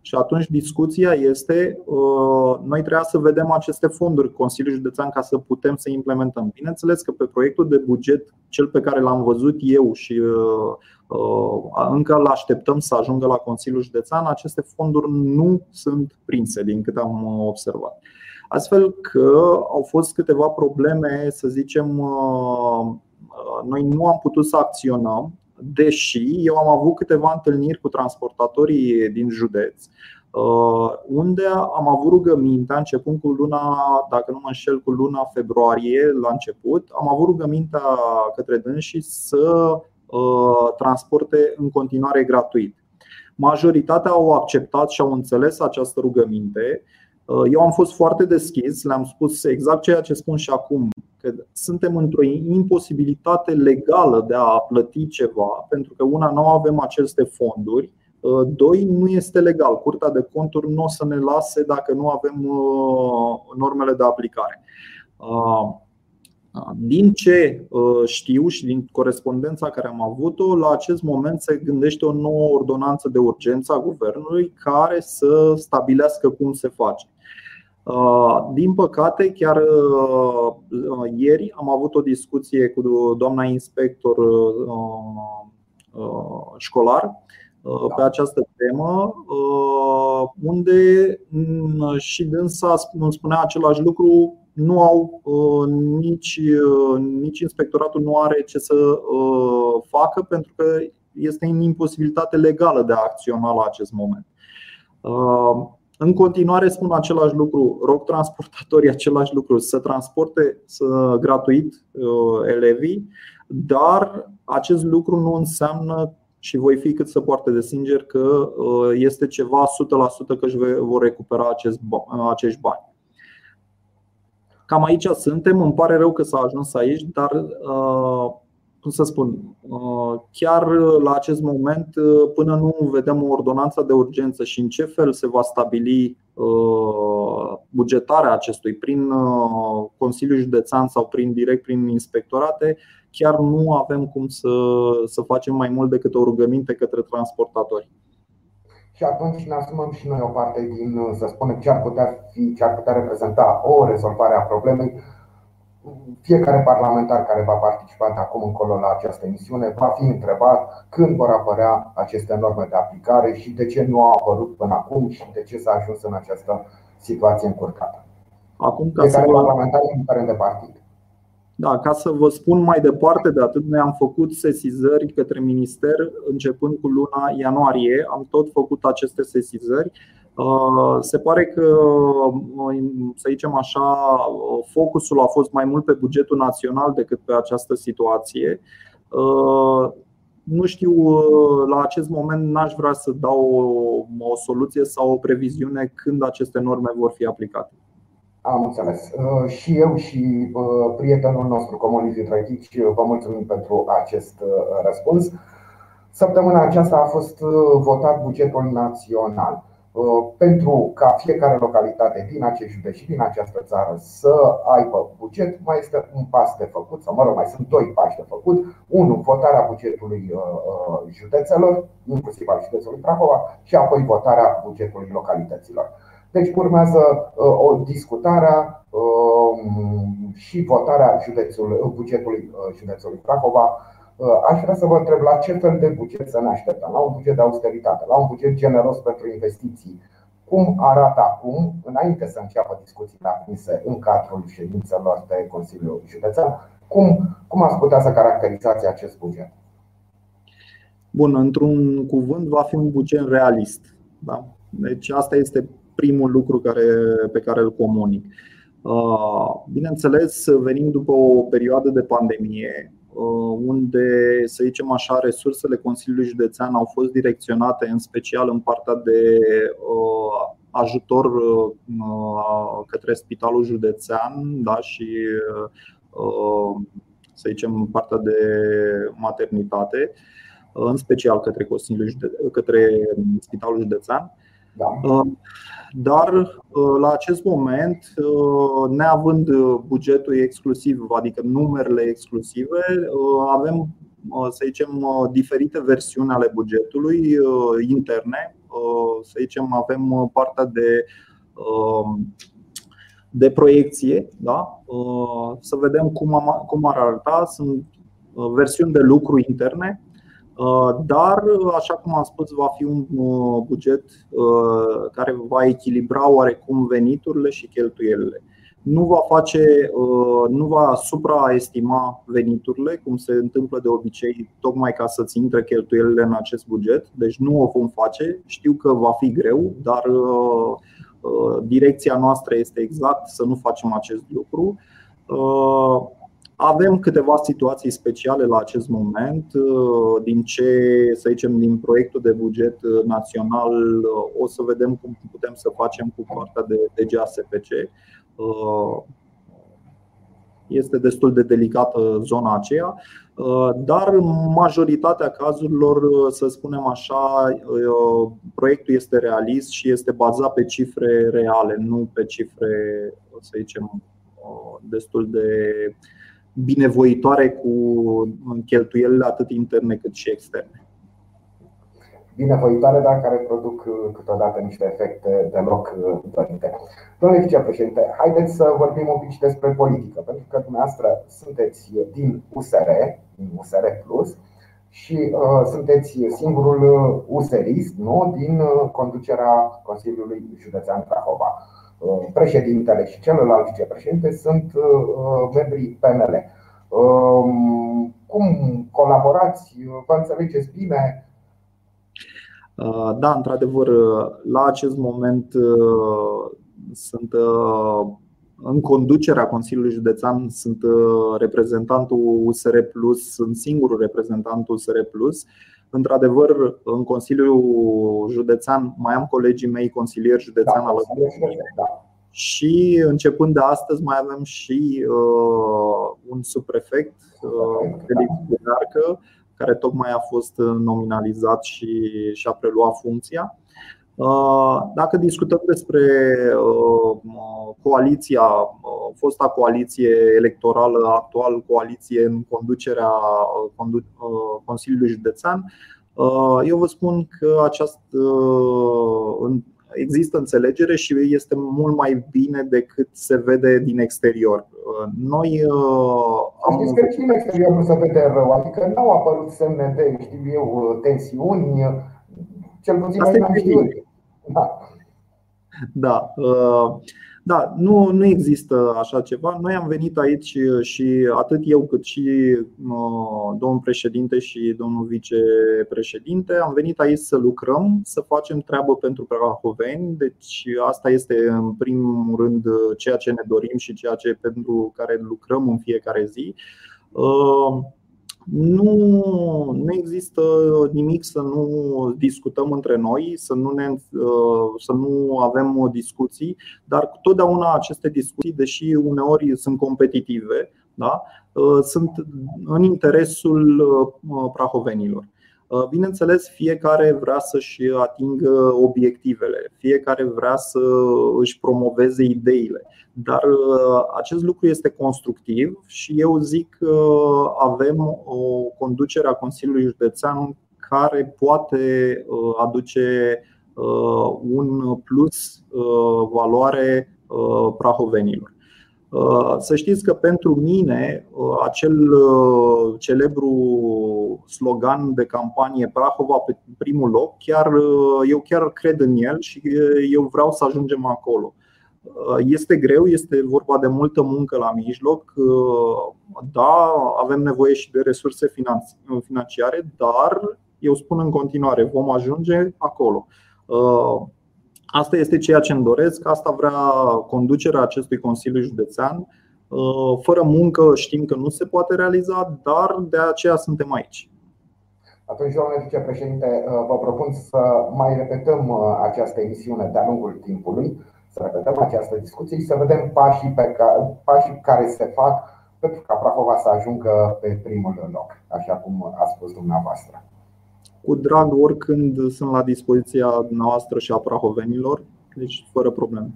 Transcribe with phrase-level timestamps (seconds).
[0.00, 5.38] Și atunci discuția este, uh, noi trebuie să vedem aceste fonduri, Consiliul Județean, ca să
[5.38, 6.50] putem să implementăm.
[6.54, 11.88] Bineînțeles că pe proiectul de buget, cel pe care l-am văzut eu și uh, uh,
[11.90, 17.00] încă îl așteptăm să ajungă la Consiliul Județean, aceste fonduri nu sunt prinse, din câte
[17.00, 17.98] am observat.
[18.48, 19.30] Astfel că
[19.72, 22.94] au fost câteva probleme, să zicem, Uh,
[23.68, 29.30] noi nu am putut să acționăm, deși eu am avut câteva întâlniri cu transportatorii din
[29.30, 29.84] județ,
[30.30, 33.60] uh, unde am avut rugămintea, începând cu luna,
[34.10, 37.82] dacă nu mă înșel, cu luna februarie la început, am avut rugămintea
[38.36, 39.70] către dânsii să
[40.06, 42.76] uh, transporte în continuare gratuit.
[43.34, 46.82] Majoritatea au acceptat și au înțeles această rugăminte.
[47.52, 50.88] Eu am fost foarte deschis, le-am spus exact ceea ce spun și acum
[51.36, 57.22] că suntem într-o imposibilitate legală de a plăti ceva, pentru că una nu avem aceste
[57.22, 59.78] fonduri, uh, Doi, nu este legal.
[59.78, 64.62] Curtea de conturi nu o să ne lase dacă nu avem uh, normele de aplicare.
[65.16, 65.86] Uh,
[66.76, 67.66] din ce
[68.04, 73.08] știu și din corespondența care am avut-o, la acest moment se gândește o nouă ordonanță
[73.08, 77.06] de urgență a guvernului care să stabilească cum se face.
[77.88, 80.54] Uh, din păcate, chiar uh,
[81.16, 82.82] ieri am avut o discuție cu
[83.18, 84.74] doamna inspector uh,
[86.56, 87.26] școlar
[87.96, 89.14] pe această temă,
[90.42, 90.80] unde
[91.28, 95.20] mm, și dânsa îmi spunea același lucru, nu au
[96.00, 96.40] nici,
[96.98, 98.74] nici inspectoratul nu are ce să
[99.86, 100.64] facă pentru că
[101.12, 104.26] este în imposibilitate legală de a acționa la acest moment.
[106.00, 111.84] În continuare spun același lucru, rog transportatorii același lucru, să transporte să gratuit
[112.46, 113.08] elevii,
[113.46, 118.50] dar acest lucru nu înseamnă și voi fi cât să poarte de sincer că
[118.94, 119.64] este ceva
[120.34, 121.48] 100% că își vor recupera
[122.30, 122.86] acești bani.
[124.66, 127.46] Cam aici suntem, îmi pare rău că s-a ajuns aici, dar
[128.88, 129.56] cum să spun,
[130.32, 130.66] chiar
[131.02, 131.88] la acest moment,
[132.34, 136.16] până nu vedem o ordonanță de urgență și în ce fel se va stabili
[137.70, 139.10] bugetarea acestui prin
[139.98, 142.76] Consiliul Județean sau prin direct prin inspectorate,
[143.10, 144.48] chiar nu avem cum să,
[145.04, 147.88] să facem mai mult decât o rugăminte către transportatori
[148.92, 152.54] și atunci ne asumăm și noi o parte din, să spunem, ce ar putea fi,
[152.54, 155.00] ce ar putea reprezenta o rezolvare a problemei.
[156.20, 161.16] Fiecare parlamentar care va participa de acum încolo la această emisiune va fi întrebat când
[161.16, 165.24] vor apărea aceste norme de aplicare și de ce nu au apărut până acum și
[165.32, 166.66] de ce s-a ajuns în această
[166.98, 168.04] situație încurcată.
[168.56, 170.82] Acum, ca Fiecare să parlamentar, indiferent de partid.
[171.60, 175.94] Da, ca să vă spun mai departe de atât, noi am făcut sesizări către minister
[176.30, 178.06] începând cu luna ianuarie.
[178.10, 179.90] Am tot făcut aceste sesizări.
[180.44, 181.76] Uh, se pare că,
[182.56, 182.76] uh,
[183.14, 184.18] să zicem așa,
[184.72, 188.60] focusul a fost mai mult pe bugetul național decât pe această situație.
[189.10, 189.90] Uh,
[190.42, 190.92] nu știu,
[191.66, 193.54] la acest moment n-aș vrea să dau
[194.18, 197.74] o, o soluție sau o previziune când aceste norme vor fi aplicate.
[198.42, 199.10] Am înțeles.
[199.16, 204.42] Uh, și eu și uh, prietenul nostru, Comunii Drăghici, uh, vă mulțumim pentru acest
[204.84, 205.30] răspuns.
[206.10, 207.38] Săptămâna aceasta a fost
[207.80, 209.64] votat bugetul național.
[210.36, 215.78] Pentru ca fiecare localitate din acest județ și din această țară să aibă buget, mai
[215.78, 218.64] este un pas de făcut, sau mă rog, mai sunt doi pași de făcut.
[218.88, 220.34] Unul, votarea bugetului
[221.10, 225.90] județelor, inclusiv al județului Prahova, și apoi votarea bugetului localităților.
[226.30, 233.78] Deci urmează uh, o discutare um, și votarea județului, bugetului uh, județului Prahova.
[234.18, 236.90] Uh, aș vrea să vă întreb la ce fel de buget să ne așteptăm.
[236.92, 240.00] La un buget de austeritate, la un buget generos pentru investiții.
[240.44, 247.36] Cum arată acum, înainte să înceapă discuțiile aprinse în cadrul ședințelor de Consiliul Județean, cum,
[247.46, 249.50] cum ați putea să caracterizați acest buget?
[251.10, 253.80] Bun, într-un cuvânt, va fi un buget realist.
[254.18, 254.44] Da?
[254.70, 256.82] Deci asta este primul lucru care,
[257.32, 258.24] pe care îl comunic.
[258.82, 262.97] Uh, bineînțeles, venim după o perioadă de pandemie, uh,
[263.66, 264.06] unde,
[264.44, 269.38] să zicem așa, resursele Consiliului Județean au fost direcționate în special în partea de
[269.78, 271.26] uh, ajutor
[272.86, 275.06] către Spitalul Județean da, și,
[277.34, 278.36] să zicem, în partea de
[279.16, 280.12] maternitate,
[280.72, 283.08] în special către, Consiliul Jude- către
[283.40, 284.32] Spitalul Județean.
[284.78, 285.22] Da.
[285.92, 292.78] Dar uh, la acest moment, uh, neavând uh, bugetul exclusiv, adică numerele exclusive,
[293.50, 293.88] avem,
[294.50, 294.88] să zicem,
[295.32, 297.36] diferite versiuni ale bugetului
[297.88, 298.56] interne.
[299.22, 301.04] Să zicem, avem partea de
[303.30, 304.82] de proiecție, da?
[305.60, 306.08] să vedem
[306.66, 307.44] cum ar arăta.
[307.44, 307.84] Sunt
[308.54, 310.07] versiuni de lucru interne Uh,
[311.06, 311.42] dar,
[311.76, 317.50] așa cum am spus, va fi un uh, buget uh, care va echilibra oarecum veniturile
[317.50, 318.42] și cheltuielile.
[318.82, 319.90] Nu va face,
[320.48, 326.32] nu va supraestima veniturile, cum se întâmplă de obicei, tocmai ca să-ți intre cheltuielile în
[326.32, 327.06] acest buget.
[327.14, 328.40] Deci nu o vom face.
[328.46, 330.02] Știu că va fi greu, dar
[331.62, 334.78] direcția noastră este exact să nu facem acest lucru.
[336.60, 339.52] Avem câteva situații speciale la acest moment.
[339.54, 340.72] Uh, din ce,
[341.14, 345.72] să zicem, din proiectul de buget uh, național, uh, o să vedem cum putem să
[345.76, 347.90] facem cu partea de DGASPC.
[350.66, 352.94] Este destul de delicată zona aceea,
[353.76, 357.54] dar în majoritatea cazurilor, să spunem așa,
[358.54, 362.68] proiectul este realist și este bazat pe cifre reale, nu pe cifre,
[363.40, 364.02] să zicem,
[364.88, 365.48] destul de
[366.64, 367.72] binevoitoare cu
[368.66, 370.82] cheltuielile atât interne cât și externe.
[372.36, 376.74] Binevoitoare, dar care produc uh, câteodată niște efecte deloc uh, dorite.
[377.18, 382.42] Domnule vicepreședinte, haideți să vorbim un pic și despre politică, pentru că dumneavoastră sunteți din
[382.52, 382.90] USR,
[383.34, 384.36] din USR Plus,
[384.88, 386.80] și uh, sunteți singurul
[387.28, 388.60] userist nu, din
[388.92, 391.56] conducerea Consiliului Județean Prahova.
[391.56, 391.87] Uh,
[392.32, 396.44] președintele și celălalt vicepreședinte sunt uh, membrii PNL.
[396.88, 398.44] Um, cum
[398.90, 399.74] colaborați?
[400.06, 401.28] Vă înțelegeți bine?
[403.18, 403.88] Da, într-adevăr,
[404.44, 405.52] la acest moment
[406.92, 407.32] sunt
[408.62, 410.78] în conducerea Consiliului Județean sunt
[411.38, 415.44] reprezentantul USR Plus, sunt singurul reprezentant USR Plus.
[415.90, 421.36] Într-adevăr, în Consiliul Județean mai am colegii mei consilieri județean da, alături
[421.76, 422.06] da.
[422.30, 429.20] și începând de astăzi mai avem și uh, un subprefect, uh, Felix Bunarcă,
[429.54, 433.58] care tocmai a fost nominalizat și și-a preluat funcția.
[434.18, 436.00] Uh, dacă discutăm despre
[436.56, 437.18] uh,
[437.82, 443.10] coaliția, uh, fosta coaliție electorală, actual coaliție în conducerea
[444.64, 445.64] Consiliului Județean,
[446.64, 448.18] eu vă spun că această
[449.92, 454.66] există înțelegere și este mult mai bine decât se vede din exterior.
[455.22, 455.62] Noi
[456.68, 456.74] am.
[456.74, 460.52] Știți că din exterior nu se vede rău, adică nu au apărut semne de, știu
[460.52, 461.82] eu, tensiuni,
[462.80, 464.07] cel puțin Asta noi știut.
[464.52, 464.78] Da.
[465.92, 466.32] Da.
[466.36, 467.00] Uh,
[467.48, 469.58] da, nu, nu există așa ceva.
[469.60, 472.56] Noi am venit aici și atât eu cât și
[472.88, 479.24] uh, domnul președinte și domnul vicepreședinte am venit aici să lucrăm, să facem treabă pentru
[479.24, 480.16] prahoveni.
[480.16, 482.64] Deci asta este în primul rând
[482.96, 486.54] ceea ce ne dorim și ceea ce pentru care lucrăm în fiecare zi.
[488.52, 488.92] Uh, nu,
[489.72, 490.42] nu există
[490.92, 497.10] nimic să nu discutăm între noi, să nu, ne, uh, să nu avem discuții, dar
[497.22, 502.10] totdeauna aceste discuții, deși uneori sunt competitive, da, uh, sunt
[502.64, 505.28] în interesul uh, prahovenilor.
[505.88, 510.78] Bineînțeles, fiecare vrea să-și atingă obiectivele, fiecare vrea să
[511.38, 512.86] își promoveze ideile.
[513.22, 516.94] Dar uh, acest lucru este constructiv și eu zic că
[517.58, 520.56] avem o conducere a Consiliului Județean
[520.88, 523.38] care poate uh, aduce
[523.74, 525.62] uh, un plus
[526.32, 527.12] valoare
[527.78, 528.52] prahovenilor.
[529.58, 531.26] Să știți că pentru mine
[531.64, 532.08] acel
[532.98, 537.72] celebru slogan de campanie Prahova pe primul loc, chiar,
[538.28, 539.62] eu chiar cred în el și
[540.12, 541.54] eu vreau să ajungem acolo.
[542.02, 545.32] Uh, este greu, este vorba de multă muncă la mijloc.
[545.36, 546.92] Uh, da,
[547.22, 548.52] avem nevoie și de resurse
[549.24, 553.26] financiare, dar eu spun în continuare, vom ajunge acolo.
[554.94, 556.80] Uh, asta este ceea ce îmi doresc, asta vrea
[557.26, 559.26] conducerea acestui Consiliu Județean.
[560.22, 564.30] Fără muncă știm că nu se poate realiza, dar de aceea suntem aici.
[565.24, 567.58] Atunci, domnule vicepreședinte, vă propun să
[567.94, 568.72] mai repetăm
[569.02, 570.98] această emisiune de-a lungul timpului
[571.38, 575.34] să repetăm această discuție și să vedem pașii, pe care, pașii care se fac
[575.78, 580.22] pentru ca Prahova să ajungă pe primul loc, așa cum a spus dumneavoastră.
[581.02, 585.02] Cu drag, oricând sunt la dispoziția noastră și a prahovenilor,
[585.34, 586.30] deci fără probleme.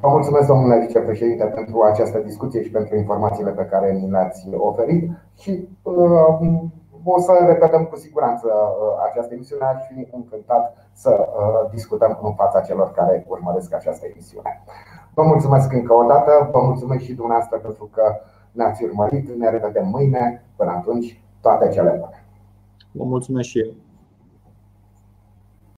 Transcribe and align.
Vă 0.00 0.08
mulțumesc, 0.08 0.46
domnule 0.46 0.84
vicepreședinte, 0.86 1.44
pentru 1.44 1.80
această 1.80 2.18
discuție 2.18 2.62
și 2.62 2.70
pentru 2.70 2.96
informațiile 2.96 3.50
pe 3.50 3.64
care 3.64 3.92
ni 3.92 4.10
le-ați 4.10 4.48
oferit 4.56 5.10
și 5.38 5.68
uh, 5.82 6.62
o 7.04 7.20
să 7.20 7.32
repetăm 7.46 7.84
cu 7.84 7.96
siguranță 7.96 8.46
uh, 8.46 9.06
această 9.08 9.34
emisiune. 9.34 9.64
Aș 9.64 9.86
fi 9.86 10.08
încântat 10.12 10.76
să 10.92 11.10
uh, 11.10 11.70
discutăm 11.70 12.18
în 12.22 12.34
fața 12.34 12.60
celor 12.60 12.90
care 12.90 13.24
urmăresc 13.28 13.74
această 13.74 14.06
emisiune. 14.06 14.62
Vă 15.14 15.22
mulțumesc 15.22 15.72
încă 15.72 15.94
o 15.94 16.04
dată, 16.04 16.48
vă 16.52 16.60
mulțumesc 16.60 17.02
și 17.02 17.14
dumneavoastră 17.14 17.58
pentru 17.58 17.90
că 17.92 18.02
ne-ați 18.52 18.84
urmărit. 18.84 19.28
Ne 19.28 19.50
revedem 19.50 19.88
mâine. 19.88 20.44
Până 20.56 20.70
atunci, 20.70 21.22
toate 21.40 21.68
cele 21.68 21.90
bune. 21.90 22.23
Vă 22.96 23.04
mulțumesc 23.04 23.48
și 23.48 23.58
eu. 23.58 23.74